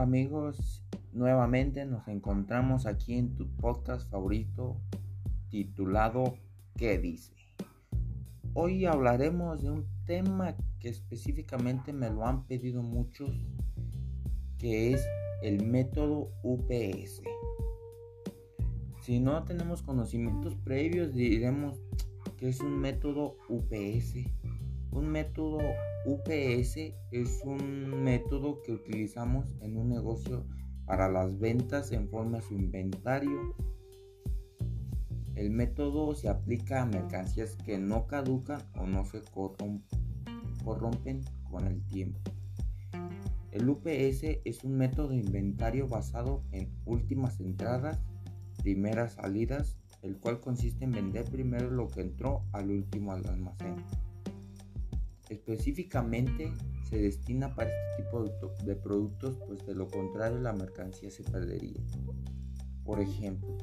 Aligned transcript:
Hola 0.00 0.06
amigos, 0.06 0.82
nuevamente 1.12 1.84
nos 1.84 2.08
encontramos 2.08 2.86
aquí 2.86 3.18
en 3.18 3.34
tu 3.34 3.46
podcast 3.56 4.10
favorito 4.10 4.80
titulado 5.50 6.38
¿Qué 6.74 6.98
dice? 6.98 7.34
Hoy 8.54 8.86
hablaremos 8.86 9.60
de 9.60 9.70
un 9.70 9.84
tema 10.06 10.56
que 10.78 10.88
específicamente 10.88 11.92
me 11.92 12.08
lo 12.08 12.26
han 12.26 12.46
pedido 12.46 12.82
muchos, 12.82 13.30
que 14.56 14.94
es 14.94 15.06
el 15.42 15.66
método 15.66 16.30
UPS. 16.44 17.20
Si 19.02 19.20
no 19.20 19.44
tenemos 19.44 19.82
conocimientos 19.82 20.54
previos, 20.64 21.12
diremos 21.12 21.78
que 22.38 22.48
es 22.48 22.60
un 22.60 22.80
método 22.80 23.36
UPS. 23.50 24.14
Un 24.92 25.08
método 25.08 25.58
UPS 26.04 26.76
es 27.12 27.42
un 27.44 28.02
método 28.02 28.60
que 28.62 28.72
utilizamos 28.72 29.54
en 29.60 29.76
un 29.76 29.88
negocio 29.88 30.44
para 30.84 31.08
las 31.08 31.38
ventas 31.38 31.92
en 31.92 32.08
forma 32.08 32.38
de 32.38 32.44
su 32.44 32.54
inventario. 32.54 33.54
El 35.36 35.50
método 35.50 36.14
se 36.14 36.28
aplica 36.28 36.82
a 36.82 36.86
mercancías 36.86 37.56
que 37.64 37.78
no 37.78 38.08
caducan 38.08 38.60
o 38.76 38.86
no 38.86 39.04
se 39.04 39.22
corrompen 40.64 41.20
con 41.48 41.68
el 41.68 41.80
tiempo. 41.86 42.18
El 43.52 43.68
UPS 43.68 44.40
es 44.44 44.64
un 44.64 44.76
método 44.76 45.08
de 45.08 45.18
inventario 45.18 45.86
basado 45.86 46.42
en 46.50 46.68
últimas 46.84 47.38
entradas, 47.38 48.00
primeras 48.62 49.14
salidas, 49.14 49.76
el 50.02 50.18
cual 50.18 50.40
consiste 50.40 50.84
en 50.84 50.92
vender 50.92 51.24
primero 51.26 51.70
lo 51.70 51.88
que 51.88 52.00
entró 52.00 52.44
al 52.52 52.70
último 52.70 53.12
al 53.12 53.26
almacén. 53.28 53.76
Específicamente 55.30 56.52
se 56.88 56.98
destina 56.98 57.54
para 57.54 57.70
este 57.70 58.02
tipo 58.02 58.24
de 58.64 58.74
productos, 58.74 59.38
pues 59.46 59.64
de 59.64 59.74
lo 59.76 59.86
contrario 59.86 60.40
la 60.40 60.52
mercancía 60.52 61.08
se 61.08 61.22
perdería. 61.22 61.80
Por 62.84 63.00
ejemplo, 63.00 63.56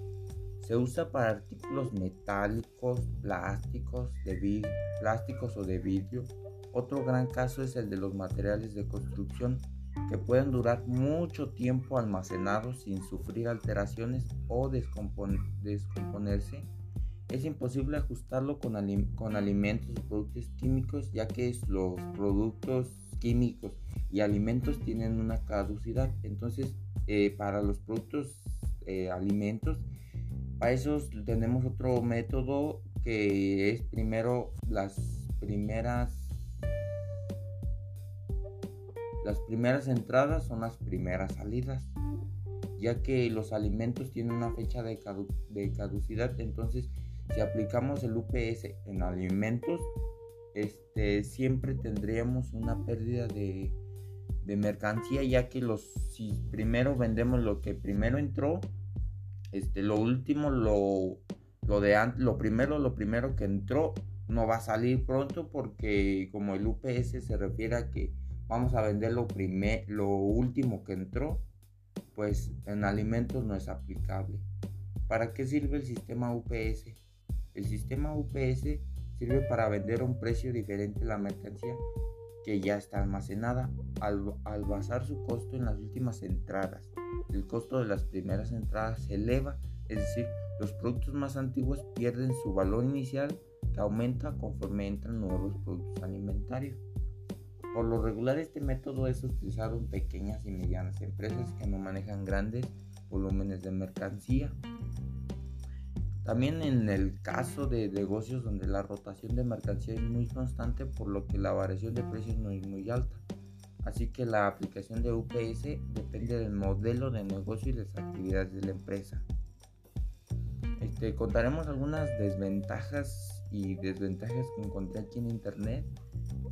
se 0.61 0.77
usa 0.77 1.11
para 1.11 1.31
artículos 1.31 1.91
metálicos, 1.91 3.01
plásticos, 3.21 4.13
de 4.23 4.65
plásticos 5.01 5.57
o 5.57 5.63
de 5.63 5.79
vidrio. 5.79 6.23
Otro 6.71 7.03
gran 7.03 7.27
caso 7.27 7.61
es 7.61 7.75
el 7.75 7.89
de 7.89 7.97
los 7.97 8.15
materiales 8.15 8.73
de 8.73 8.87
construcción 8.87 9.57
que 10.09 10.17
pueden 10.17 10.51
durar 10.51 10.87
mucho 10.87 11.49
tiempo 11.49 11.97
almacenados 11.97 12.83
sin 12.83 13.03
sufrir 13.03 13.49
alteraciones 13.49 14.25
o 14.47 14.69
descomponerse 14.69 16.63
es 17.29 17.45
imposible 17.45 17.97
ajustarlo 17.97 18.59
con, 18.59 18.75
con 19.15 19.35
alimentos 19.35 19.89
o 19.97 20.07
productos 20.07 20.49
químicos 20.57 21.11
ya 21.11 21.27
que 21.27 21.55
los 21.67 21.95
productos 22.15 22.87
químicos 23.19 23.73
y 24.11 24.21
alimentos 24.21 24.79
tienen 24.79 25.19
una 25.19 25.43
caducidad. 25.45 26.13
Entonces, 26.23 26.75
eh, 27.07 27.33
para 27.37 27.61
los 27.61 27.79
productos 27.79 28.41
eh, 28.85 29.09
alimentos, 29.09 29.79
para 30.59 30.71
eso 30.71 30.99
tenemos 31.25 31.65
otro 31.65 32.01
método 32.01 32.81
que 33.03 33.69
es 33.69 33.83
primero 33.83 34.53
las 34.69 34.95
primeras 35.39 36.13
las 39.23 39.39
primeras 39.41 39.87
entradas 39.87 40.45
son 40.45 40.61
las 40.61 40.77
primeras 40.77 41.33
salidas 41.33 41.83
ya 42.79 43.03
que 43.03 43.29
los 43.29 43.53
alimentos 43.53 44.11
tienen 44.11 44.33
una 44.33 44.51
fecha 44.53 44.81
de, 44.83 44.99
de 45.49 45.71
caducidad 45.73 46.39
entonces 46.39 46.89
si 47.33 47.41
aplicamos 47.41 48.03
el 48.03 48.15
UPS 48.15 48.65
en 48.85 49.03
alimentos, 49.03 49.81
este, 50.53 51.23
siempre 51.23 51.75
tendríamos 51.75 52.53
una 52.53 52.85
pérdida 52.85 53.27
de, 53.27 53.71
mercancía, 54.45 55.23
ya 55.23 55.49
que 55.49 55.61
los, 55.61 55.81
si 55.81 56.31
primero 56.51 56.95
vendemos 56.95 57.41
lo 57.41 57.61
que 57.61 57.73
primero 57.73 58.17
entró, 58.17 58.61
este, 59.51 59.81
lo 59.83 59.97
último, 59.97 60.49
lo, 60.49 61.19
lo, 61.67 61.81
de, 61.81 61.95
lo 62.17 62.37
primero, 62.37 62.79
lo 62.79 62.95
primero 62.95 63.35
que 63.35 63.43
entró, 63.43 63.93
no 64.27 64.47
va 64.47 64.57
a 64.57 64.61
salir 64.61 65.05
pronto 65.05 65.49
porque 65.49 66.29
como 66.31 66.55
el 66.55 66.65
UPS 66.65 67.23
se 67.25 67.37
refiere 67.37 67.75
a 67.75 67.91
que 67.91 68.13
vamos 68.47 68.73
a 68.73 68.81
vender 68.81 69.13
lo, 69.13 69.27
primer, 69.27 69.83
lo 69.89 70.09
último 70.09 70.83
que 70.83 70.93
entró, 70.93 71.41
pues 72.15 72.51
en 72.65 72.83
alimentos 72.83 73.43
no 73.43 73.55
es 73.55 73.67
aplicable. 73.67 74.39
¿Para 75.07 75.33
qué 75.33 75.45
sirve 75.45 75.77
el 75.77 75.83
sistema 75.83 76.33
UPS? 76.33 77.06
El 77.57 77.65
sistema 77.65 78.15
UPS 78.15 78.79
sirve 79.17 79.41
para 79.49 79.67
vender 79.67 80.01
a 80.01 80.03
un 80.03 80.19
precio 80.19 80.53
diferente 80.53 81.03
la 81.03 81.17
mercancía 81.17 81.73
que 82.45 82.61
ya 82.61 82.77
está 82.77 83.01
almacenada 83.01 83.71
al, 83.99 84.63
basar 84.65 85.03
su 85.03 85.23
costo 85.23 85.57
en 85.57 85.65
las 85.65 85.75
últimas 85.79 86.21
entradas. 86.21 86.87
El 87.33 87.47
costo 87.47 87.79
de 87.79 87.87
las 87.87 88.03
primeras 88.03 88.51
entradas 88.51 89.05
se 89.05 89.15
eleva, 89.15 89.57
es 89.89 89.97
decir, 89.97 90.27
los 90.59 90.71
productos 90.73 91.15
más 91.15 91.35
antiguos 91.35 91.83
pierden 91.95 92.31
su 92.43 92.53
valor 92.53 92.85
inicial 92.85 93.35
que 93.73 93.79
aumenta 93.79 94.37
conforme 94.37 94.85
entran 94.85 95.19
nuevos 95.19 95.57
productos 95.65 96.03
alimentarios. 96.03 96.77
Por 97.73 97.85
lo 97.85 98.03
regular 98.03 98.37
este 98.37 98.61
método 98.61 99.07
es 99.07 99.23
utilizado 99.23 99.77
en 99.77 99.87
pequeñas 99.87 100.45
y 100.45 100.51
medianas 100.51 101.01
empresas 101.01 101.51
que 101.53 101.65
no 101.65 101.79
manejan 101.79 102.23
grandes 102.23 102.67
volúmenes 103.09 103.63
de 103.63 103.71
mercancía 103.71 104.53
también 106.27 106.61
en 106.61 106.89
el 106.89 107.21
caso 107.21 107.67
de 107.67 107.87
negocios 107.87 108.43
donde 108.43 108.67
la 108.67 108.81
rotación 108.81 109.33
de 109.37 109.45
mercancía 109.45 109.93
es 109.93 110.01
muy 110.01 110.27
constante, 110.27 110.85
por 110.85 111.07
lo 111.07 111.25
que 111.25 111.37
la 111.37 111.53
variación 111.53 111.93
de 111.93 112.03
precios 112.03 112.37
no 112.37 112.49
es 112.49 112.67
muy 112.67 112.89
alta. 112.89 113.15
Así 113.85 114.09
que 114.09 114.25
la 114.25 114.45
aplicación 114.45 115.01
de 115.01 115.13
UPS 115.13 115.63
depende 115.93 116.37
del 116.37 116.51
modelo 116.51 117.11
de 117.11 117.23
negocio 117.23 117.71
y 117.71 117.75
las 117.77 117.97
actividades 117.97 118.51
de 118.51 118.59
la 118.59 118.71
empresa. 118.71 119.23
Este, 120.81 121.15
contaremos 121.15 121.67
algunas 121.67 122.09
desventajas 122.19 123.41
y 123.49 123.75
desventajas 123.75 124.45
que 124.57 124.63
encontré 124.63 124.99
aquí 124.99 125.19
en 125.19 125.29
internet 125.29 125.85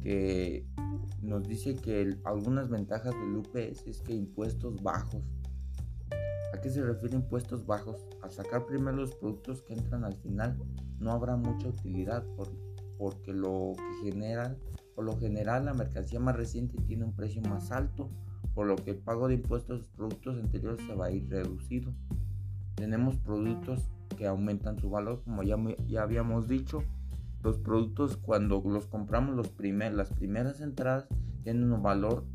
que 0.02 0.66
nos 1.22 1.46
dice 1.50 1.76
que 1.76 2.16
algunas 2.24 2.70
ventajas 2.70 3.14
del 3.14 3.36
UPS 3.36 3.88
es 3.88 4.02
que 4.04 4.14
impuestos 4.14 4.82
bajos 4.82 5.22
¿A 5.22 5.35
qué 6.66 6.72
se 6.72 6.84
refiere 6.84 7.16
impuestos 7.16 7.68
bajos? 7.68 8.08
Al 8.24 8.32
sacar 8.32 8.66
primero 8.66 8.98
los 8.98 9.14
productos 9.14 9.62
que 9.62 9.76
entran 9.76 10.04
al 10.04 10.16
final 10.16 10.58
no 10.98 11.12
habrá 11.12 11.36
mucha 11.36 11.68
utilidad 11.68 12.26
porque 12.98 13.34
lo 13.34 13.74
que 13.78 14.10
generan, 14.10 14.58
por 14.96 15.06
lo 15.06 15.16
general 15.20 15.66
la 15.66 15.76
mercancía 15.76 16.20
más 16.20 16.36
reciente 16.36 16.82
tiene 16.88 17.06
un 17.06 17.14
precio 17.14 17.40
más 17.44 17.72
alto, 17.72 18.10
por 18.56 18.66
lo 18.66 18.78
que 18.78 18.90
el 18.90 18.98
pago 18.98 19.28
de 19.28 19.36
impuestos 19.36 19.70
a 19.70 19.78
los 19.78 19.88
productos 19.90 20.40
anteriores 20.40 20.84
se 20.88 20.96
va 20.96 21.06
a 21.06 21.12
ir 21.12 21.30
reducido. 21.30 21.94
Tenemos 22.74 23.18
productos 23.18 23.92
que 24.18 24.26
aumentan 24.26 24.80
su 24.80 24.90
valor, 24.90 25.22
como 25.24 25.44
ya, 25.44 25.58
ya 25.86 26.02
habíamos 26.02 26.48
dicho. 26.48 26.82
Los 27.44 27.60
productos 27.60 28.18
cuando 28.18 28.64
los 28.66 28.88
compramos 28.88 29.36
los 29.36 29.50
primer, 29.50 29.94
las 29.94 30.10
primeras 30.10 30.62
entradas 30.62 31.08
tienen 31.44 31.72
un 31.72 31.84
valor 31.84 32.26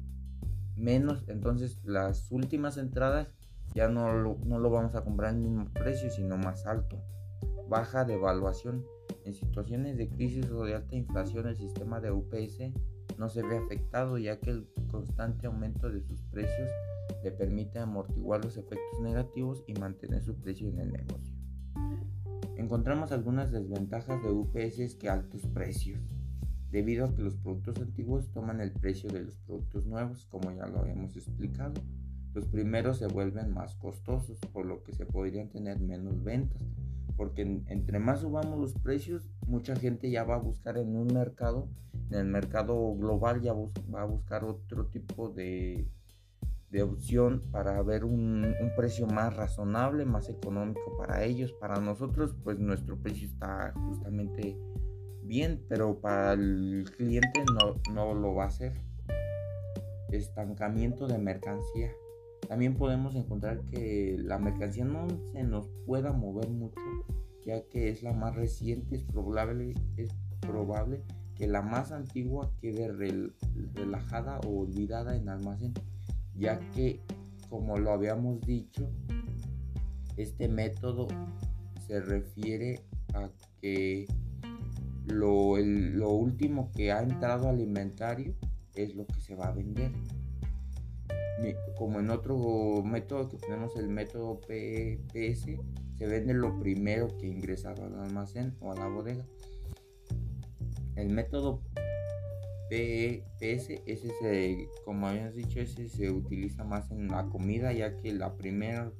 menos, 0.76 1.24
entonces 1.26 1.80
las 1.82 2.30
últimas 2.30 2.76
entradas 2.76 3.34
ya 3.74 3.88
no 3.88 4.12
lo, 4.12 4.38
no 4.44 4.58
lo 4.58 4.70
vamos 4.70 4.94
a 4.94 5.04
comprar 5.04 5.30
al 5.30 5.40
mismo 5.40 5.66
precio, 5.72 6.10
sino 6.10 6.36
más 6.36 6.66
alto. 6.66 7.02
Baja 7.68 8.04
devaluación. 8.04 8.84
En 9.24 9.34
situaciones 9.34 9.96
de 9.96 10.08
crisis 10.08 10.50
o 10.50 10.64
de 10.64 10.74
alta 10.74 10.96
inflación, 10.96 11.46
el 11.46 11.56
sistema 11.56 12.00
de 12.00 12.10
UPS 12.10 12.72
no 13.18 13.28
se 13.28 13.42
ve 13.42 13.58
afectado, 13.58 14.18
ya 14.18 14.40
que 14.40 14.50
el 14.50 14.68
constante 14.90 15.46
aumento 15.46 15.90
de 15.90 16.00
sus 16.00 16.22
precios 16.22 16.70
le 17.22 17.30
permite 17.30 17.78
amortiguar 17.78 18.44
los 18.44 18.56
efectos 18.56 19.00
negativos 19.00 19.62
y 19.66 19.74
mantener 19.74 20.22
su 20.22 20.34
precio 20.36 20.68
en 20.68 20.78
el 20.78 20.92
negocio. 20.92 21.34
Encontramos 22.56 23.12
algunas 23.12 23.50
desventajas 23.52 24.22
de 24.22 24.30
UPS 24.30 24.94
que 24.96 25.08
altos 25.08 25.46
precios, 25.46 26.00
debido 26.70 27.06
a 27.06 27.14
que 27.14 27.22
los 27.22 27.36
productos 27.36 27.78
antiguos 27.78 28.30
toman 28.32 28.60
el 28.60 28.72
precio 28.72 29.10
de 29.10 29.22
los 29.22 29.38
productos 29.38 29.86
nuevos, 29.86 30.26
como 30.30 30.52
ya 30.52 30.66
lo 30.66 30.80
habíamos 30.80 31.16
explicado. 31.16 31.74
Los 32.32 32.46
primeros 32.46 32.98
se 32.98 33.06
vuelven 33.06 33.52
más 33.52 33.74
costosos, 33.76 34.38
por 34.52 34.66
lo 34.66 34.82
que 34.82 34.92
se 34.92 35.06
podrían 35.06 35.48
tener 35.48 35.80
menos 35.80 36.22
ventas, 36.22 36.62
porque 37.16 37.42
entre 37.66 37.98
más 37.98 38.20
subamos 38.20 38.58
los 38.58 38.74
precios, 38.74 39.28
mucha 39.46 39.74
gente 39.76 40.10
ya 40.10 40.24
va 40.24 40.36
a 40.36 40.40
buscar 40.40 40.78
en 40.78 40.96
un 40.96 41.08
mercado, 41.08 41.68
en 42.10 42.18
el 42.18 42.26
mercado 42.26 42.94
global 42.94 43.40
ya 43.40 43.52
va 43.52 44.02
a 44.02 44.06
buscar 44.06 44.44
otro 44.44 44.86
tipo 44.86 45.28
de, 45.28 45.88
de 46.70 46.82
opción 46.82 47.42
para 47.50 47.82
ver 47.82 48.04
un, 48.04 48.54
precio 48.76 49.06
más 49.06 49.34
razonable, 49.36 50.04
más 50.04 50.28
económico 50.28 50.96
para 50.96 51.24
ellos. 51.24 51.52
Para 51.52 51.80
nosotros, 51.80 52.34
pues 52.44 52.58
nuestro 52.58 52.96
precio 52.96 53.26
está 53.26 53.72
justamente 53.74 54.56
bien, 55.22 55.64
pero 55.68 56.00
para 56.00 56.34
el 56.34 56.88
cliente 56.96 57.44
no, 57.60 57.80
no 57.92 58.14
lo 58.14 58.34
va 58.34 58.44
a 58.44 58.48
hacer. 58.48 58.72
Estancamiento 60.10 61.06
de 61.06 61.18
mercancía. 61.18 61.90
También 62.50 62.74
podemos 62.74 63.14
encontrar 63.14 63.60
que 63.70 64.16
la 64.18 64.36
mercancía 64.40 64.84
no 64.84 65.06
se 65.30 65.44
nos 65.44 65.68
pueda 65.86 66.12
mover 66.12 66.50
mucho, 66.50 66.80
ya 67.46 67.62
que 67.68 67.90
es 67.90 68.02
la 68.02 68.12
más 68.12 68.34
reciente, 68.34 68.96
es 68.96 69.04
probable, 69.04 69.74
es 69.96 70.10
probable 70.40 71.00
que 71.36 71.46
la 71.46 71.62
más 71.62 71.92
antigua 71.92 72.50
quede 72.60 72.88
relajada 73.72 74.40
o 74.40 74.62
olvidada 74.62 75.14
en 75.14 75.28
almacén, 75.28 75.74
ya 76.34 76.58
que 76.70 76.98
como 77.48 77.78
lo 77.78 77.92
habíamos 77.92 78.40
dicho, 78.40 78.90
este 80.16 80.48
método 80.48 81.06
se 81.86 82.00
refiere 82.00 82.80
a 83.14 83.30
que 83.60 84.08
lo, 85.06 85.56
lo 85.56 86.10
último 86.10 86.72
que 86.72 86.90
ha 86.90 87.00
entrado 87.00 87.48
al 87.48 87.60
inventario 87.60 88.34
es 88.74 88.96
lo 88.96 89.06
que 89.06 89.20
se 89.20 89.36
va 89.36 89.46
a 89.46 89.52
vender. 89.52 89.92
Como 91.76 92.00
en 92.00 92.10
otro 92.10 92.82
método 92.84 93.28
que 93.28 93.36
tenemos 93.38 93.76
el 93.76 93.88
método 93.88 94.40
PPS, 94.40 95.58
se 95.96 96.06
vende 96.06 96.34
lo 96.34 96.58
primero 96.58 97.08
que 97.18 97.26
ingresa 97.26 97.72
al 97.72 97.98
almacén 98.00 98.54
o 98.60 98.72
a 98.72 98.74
la 98.74 98.88
bodega. 98.88 99.24
El 100.96 101.10
método 101.10 101.62
PPS, 102.68 103.82
ese 103.86 104.10
se, 104.20 104.68
como 104.84 105.08
habíamos 105.08 105.34
dicho, 105.34 105.60
ese 105.60 105.88
se 105.88 106.10
utiliza 106.10 106.64
más 106.64 106.90
en 106.90 107.08
la 107.08 107.26
comida, 107.26 107.72
ya 107.72 107.96
que 107.96 108.12
la 108.12 108.36
primera 108.36 108.92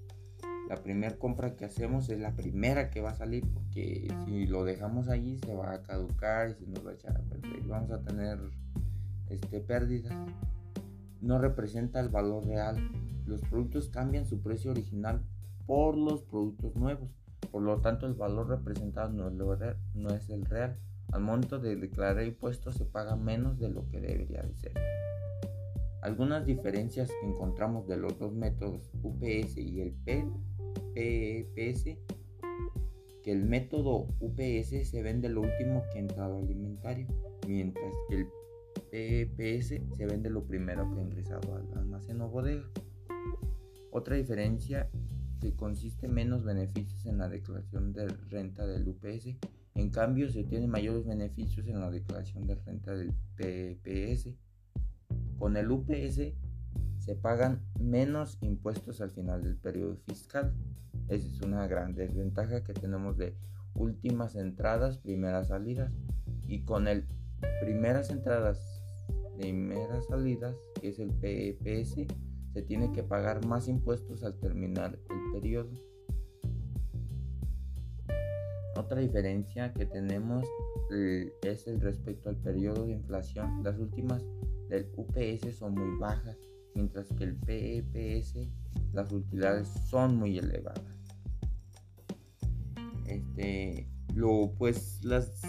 la 0.70 0.76
primera 0.76 1.16
compra 1.16 1.56
que 1.56 1.64
hacemos 1.64 2.08
es 2.10 2.20
la 2.20 2.36
primera 2.36 2.90
que 2.90 3.00
va 3.00 3.10
a 3.10 3.16
salir 3.16 3.44
porque 3.52 4.06
si 4.24 4.46
lo 4.46 4.62
dejamos 4.64 5.08
allí 5.08 5.36
se 5.38 5.52
va 5.52 5.72
a 5.72 5.82
caducar 5.82 6.50
y 6.50 6.54
se 6.54 6.66
nos 6.68 6.86
va 6.86 6.92
a 6.92 6.94
echar 6.94 7.16
a 7.16 7.22
perder 7.22 7.58
y 7.64 7.66
vamos 7.66 7.90
a 7.90 8.00
tener 8.00 8.38
este, 9.28 9.58
pérdidas. 9.58 10.14
No 11.20 11.38
representa 11.38 12.00
el 12.00 12.08
valor 12.08 12.46
real. 12.46 12.76
Los 13.26 13.40
productos 13.42 13.88
cambian 13.88 14.26
su 14.26 14.40
precio 14.40 14.70
original 14.70 15.22
por 15.66 15.96
los 15.96 16.22
productos 16.22 16.74
nuevos. 16.76 17.10
Por 17.50 17.62
lo 17.62 17.80
tanto, 17.80 18.06
el 18.06 18.14
valor 18.14 18.48
representado 18.48 19.10
no 19.10 20.08
es, 20.10 20.30
el 20.30 20.44
real. 20.44 20.78
Al 21.12 21.22
momento 21.22 21.58
de 21.58 21.76
declarar 21.76 22.24
impuestos 22.24 22.76
se 22.76 22.84
paga 22.84 23.16
menos 23.16 23.58
de 23.58 23.68
lo 23.68 23.88
que 23.88 24.00
debería 24.00 24.42
de 24.42 24.54
ser. 24.54 24.72
Algunas 26.02 26.46
diferencias 26.46 27.10
que 27.20 27.26
encontramos 27.28 27.86
de 27.86 27.96
los 27.96 28.18
dos 28.18 28.32
métodos 28.32 28.90
UPS 29.02 29.58
y 29.58 29.80
el 29.80 29.92
P 29.92 30.24
PPS, 30.94 31.96
que 33.22 33.32
el 33.32 33.44
método 33.44 34.08
UPS 34.20 34.88
se 34.88 35.02
vende 35.02 35.28
lo 35.28 35.42
último 35.42 35.84
que 35.92 35.98
ha 35.98 36.00
entrado 36.00 36.38
al 36.38 36.50
inventario, 36.50 37.06
mientras 37.46 37.92
que 38.08 38.16
el 38.16 38.26
PPS 38.90 39.96
se 39.96 40.06
vende 40.06 40.30
lo 40.30 40.44
primero 40.44 40.92
que 40.92 41.00
ha 41.00 41.04
ingresado 41.04 41.54
al 41.54 41.78
almacén 41.78 42.20
o 42.20 42.28
bodega. 42.28 42.64
Otra 43.92 44.16
diferencia 44.16 44.90
que 45.40 45.54
consiste 45.54 46.06
en 46.06 46.14
menos 46.14 46.44
beneficios 46.44 47.06
en 47.06 47.18
la 47.18 47.28
declaración 47.28 47.92
de 47.92 48.08
renta 48.28 48.66
del 48.66 48.88
UPS, 48.88 49.36
en 49.74 49.90
cambio 49.90 50.28
se 50.30 50.44
tienen 50.44 50.70
mayores 50.70 51.06
beneficios 51.06 51.66
en 51.66 51.80
la 51.80 51.90
declaración 51.90 52.46
de 52.46 52.56
renta 52.56 52.94
del 52.94 53.14
PPS. 53.36 54.34
Con 55.38 55.56
el 55.56 55.70
UPS 55.70 56.34
se 56.98 57.14
pagan 57.14 57.62
menos 57.80 58.38
impuestos 58.42 59.00
al 59.00 59.10
final 59.10 59.42
del 59.42 59.56
periodo 59.56 59.96
fiscal. 59.96 60.52
Esa 61.08 61.26
es 61.26 61.40
una 61.40 61.66
gran 61.66 61.94
desventaja 61.94 62.62
que 62.62 62.74
tenemos 62.74 63.16
de 63.16 63.36
últimas 63.74 64.36
entradas, 64.36 64.98
primeras 64.98 65.48
salidas. 65.48 65.92
Y 66.46 66.64
con 66.64 66.88
el 66.88 67.06
primeras 67.60 68.10
entradas, 68.10 68.79
primeras 69.40 70.06
salidas, 70.06 70.54
que 70.80 70.88
es 70.88 70.98
el 70.98 71.10
PEPS, 71.14 71.94
se 72.52 72.62
tiene 72.62 72.92
que 72.92 73.02
pagar 73.02 73.46
más 73.46 73.68
impuestos 73.68 74.22
al 74.22 74.38
terminar 74.38 74.98
el 75.08 75.32
periodo. 75.32 75.70
Otra 78.76 79.00
diferencia 79.00 79.72
que 79.72 79.86
tenemos 79.86 80.44
eh, 80.92 81.32
es 81.42 81.66
el 81.66 81.80
respecto 81.80 82.28
al 82.28 82.36
periodo 82.36 82.86
de 82.86 82.92
inflación. 82.92 83.62
Las 83.62 83.78
últimas 83.78 84.22
del 84.68 84.90
UPS 84.96 85.56
son 85.56 85.74
muy 85.74 85.98
bajas 85.98 86.36
mientras 86.74 87.08
que 87.14 87.24
el 87.24 87.36
PEPS 87.36 88.34
las 88.92 89.10
utilidades 89.12 89.68
son 89.88 90.16
muy 90.16 90.38
elevadas. 90.38 90.84
Este, 93.06 93.88
lo, 94.14 94.52
pues 94.56 95.00
las, 95.02 95.42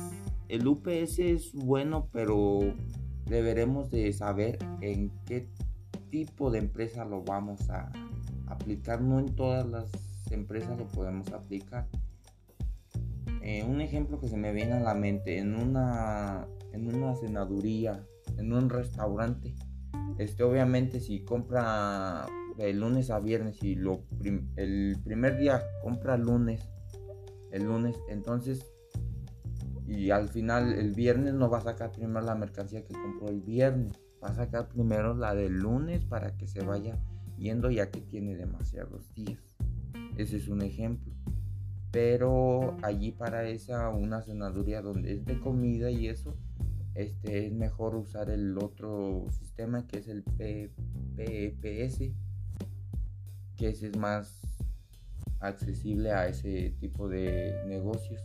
el 0.48 0.68
UPS 0.68 1.20
es 1.20 1.54
bueno, 1.54 2.10
pero 2.12 2.74
deberemos 3.32 3.90
de 3.90 4.12
saber 4.14 4.60
en 4.82 5.12
qué 5.26 5.48
tipo 6.10 6.52
de 6.52 6.60
empresa 6.60 7.06
lo 7.06 7.24
vamos 7.24 7.70
a 7.70 7.92
aplicar. 8.48 9.02
No 9.02 9.20
en 9.20 9.36
todas 9.36 9.66
las 9.66 9.90
empresas 10.30 10.78
lo 10.78 10.88
podemos 10.88 11.32
aplicar. 11.32 11.88
Eh, 13.42 13.64
un 13.64 13.82
ejemplo 13.82 14.20
que 14.20 14.28
se 14.28 14.38
me 14.38 14.52
viene 14.52 14.74
a 14.74 14.80
la 14.80 14.94
mente, 14.94 15.40
en 15.40 15.56
una, 15.56 16.46
en 16.74 16.94
una 16.94 17.16
cenaduría, 17.16 18.06
en 18.38 18.54
un 18.54 18.70
restaurante, 18.70 19.56
este, 20.20 20.44
obviamente 20.44 21.00
si 21.00 21.22
compra 21.22 22.28
de 22.58 22.74
lunes 22.74 23.10
a 23.10 23.20
viernes 23.20 23.64
y 23.64 23.76
lo 23.76 24.04
el 24.56 24.98
primer 25.04 25.38
día 25.38 25.64
compra 25.82 26.18
lunes, 26.18 26.70
el 27.52 27.64
lunes, 27.64 27.96
entonces 28.10 28.71
y 29.92 30.10
al 30.12 30.30
final 30.30 30.72
el 30.74 30.94
viernes 30.94 31.34
no 31.34 31.50
va 31.50 31.58
a 31.58 31.64
sacar 31.64 31.92
primero 31.92 32.22
la 32.22 32.34
mercancía 32.34 32.86
que 32.86 32.94
compró 32.94 33.28
el 33.28 33.42
viernes, 33.42 33.92
va 34.24 34.30
a 34.30 34.36
sacar 34.36 34.70
primero 34.70 35.14
la 35.14 35.36
del 35.36 35.54
lunes 35.54 36.06
para 36.06 36.38
que 36.38 36.48
se 36.48 36.64
vaya 36.64 36.98
yendo 37.38 37.70
ya 37.70 37.92
que 37.92 38.00
tiene 38.00 38.38
demasiados 38.38 39.14
días. 39.14 39.58
Ese 40.16 40.38
es 40.38 40.48
un 40.48 40.62
ejemplo. 40.62 41.14
Pero 41.92 42.78
allí 42.84 43.12
para 43.12 43.44
esa 43.50 43.90
una 43.90 44.22
cenaduría 44.22 44.82
donde 44.82 45.14
es 45.14 45.26
de 45.26 45.38
comida 45.42 45.92
y 45.92 46.08
eso, 46.08 46.38
este, 46.96 47.48
es 47.48 47.54
mejor 47.54 47.96
usar 47.96 48.30
el 48.30 48.58
otro 48.58 49.26
sistema 49.32 49.88
que 49.88 49.98
es 49.98 50.08
el 50.08 50.24
PPS, 50.24 52.14
que 53.58 53.68
ese 53.68 53.88
es 53.88 53.98
más 53.98 54.40
accesible 55.42 56.14
a 56.14 56.30
ese 56.30 56.78
tipo 56.80 57.10
de 57.10 57.62
negocios. 57.68 58.22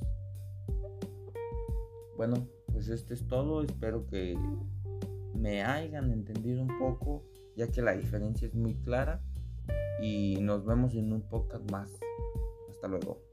Bueno, 2.16 2.48
pues 2.72 2.88
esto 2.88 3.14
es 3.14 3.26
todo. 3.26 3.62
Espero 3.62 4.06
que 4.06 4.36
me 5.34 5.62
hayan 5.62 6.10
entendido 6.12 6.62
un 6.62 6.78
poco, 6.78 7.24
ya 7.56 7.68
que 7.68 7.82
la 7.82 7.92
diferencia 7.92 8.48
es 8.48 8.54
muy 8.54 8.74
clara. 8.76 9.22
Y 10.00 10.38
nos 10.40 10.64
vemos 10.64 10.94
en 10.94 11.12
un 11.12 11.22
podcast 11.22 11.70
más. 11.70 11.90
Hasta 12.70 12.88
luego. 12.88 13.25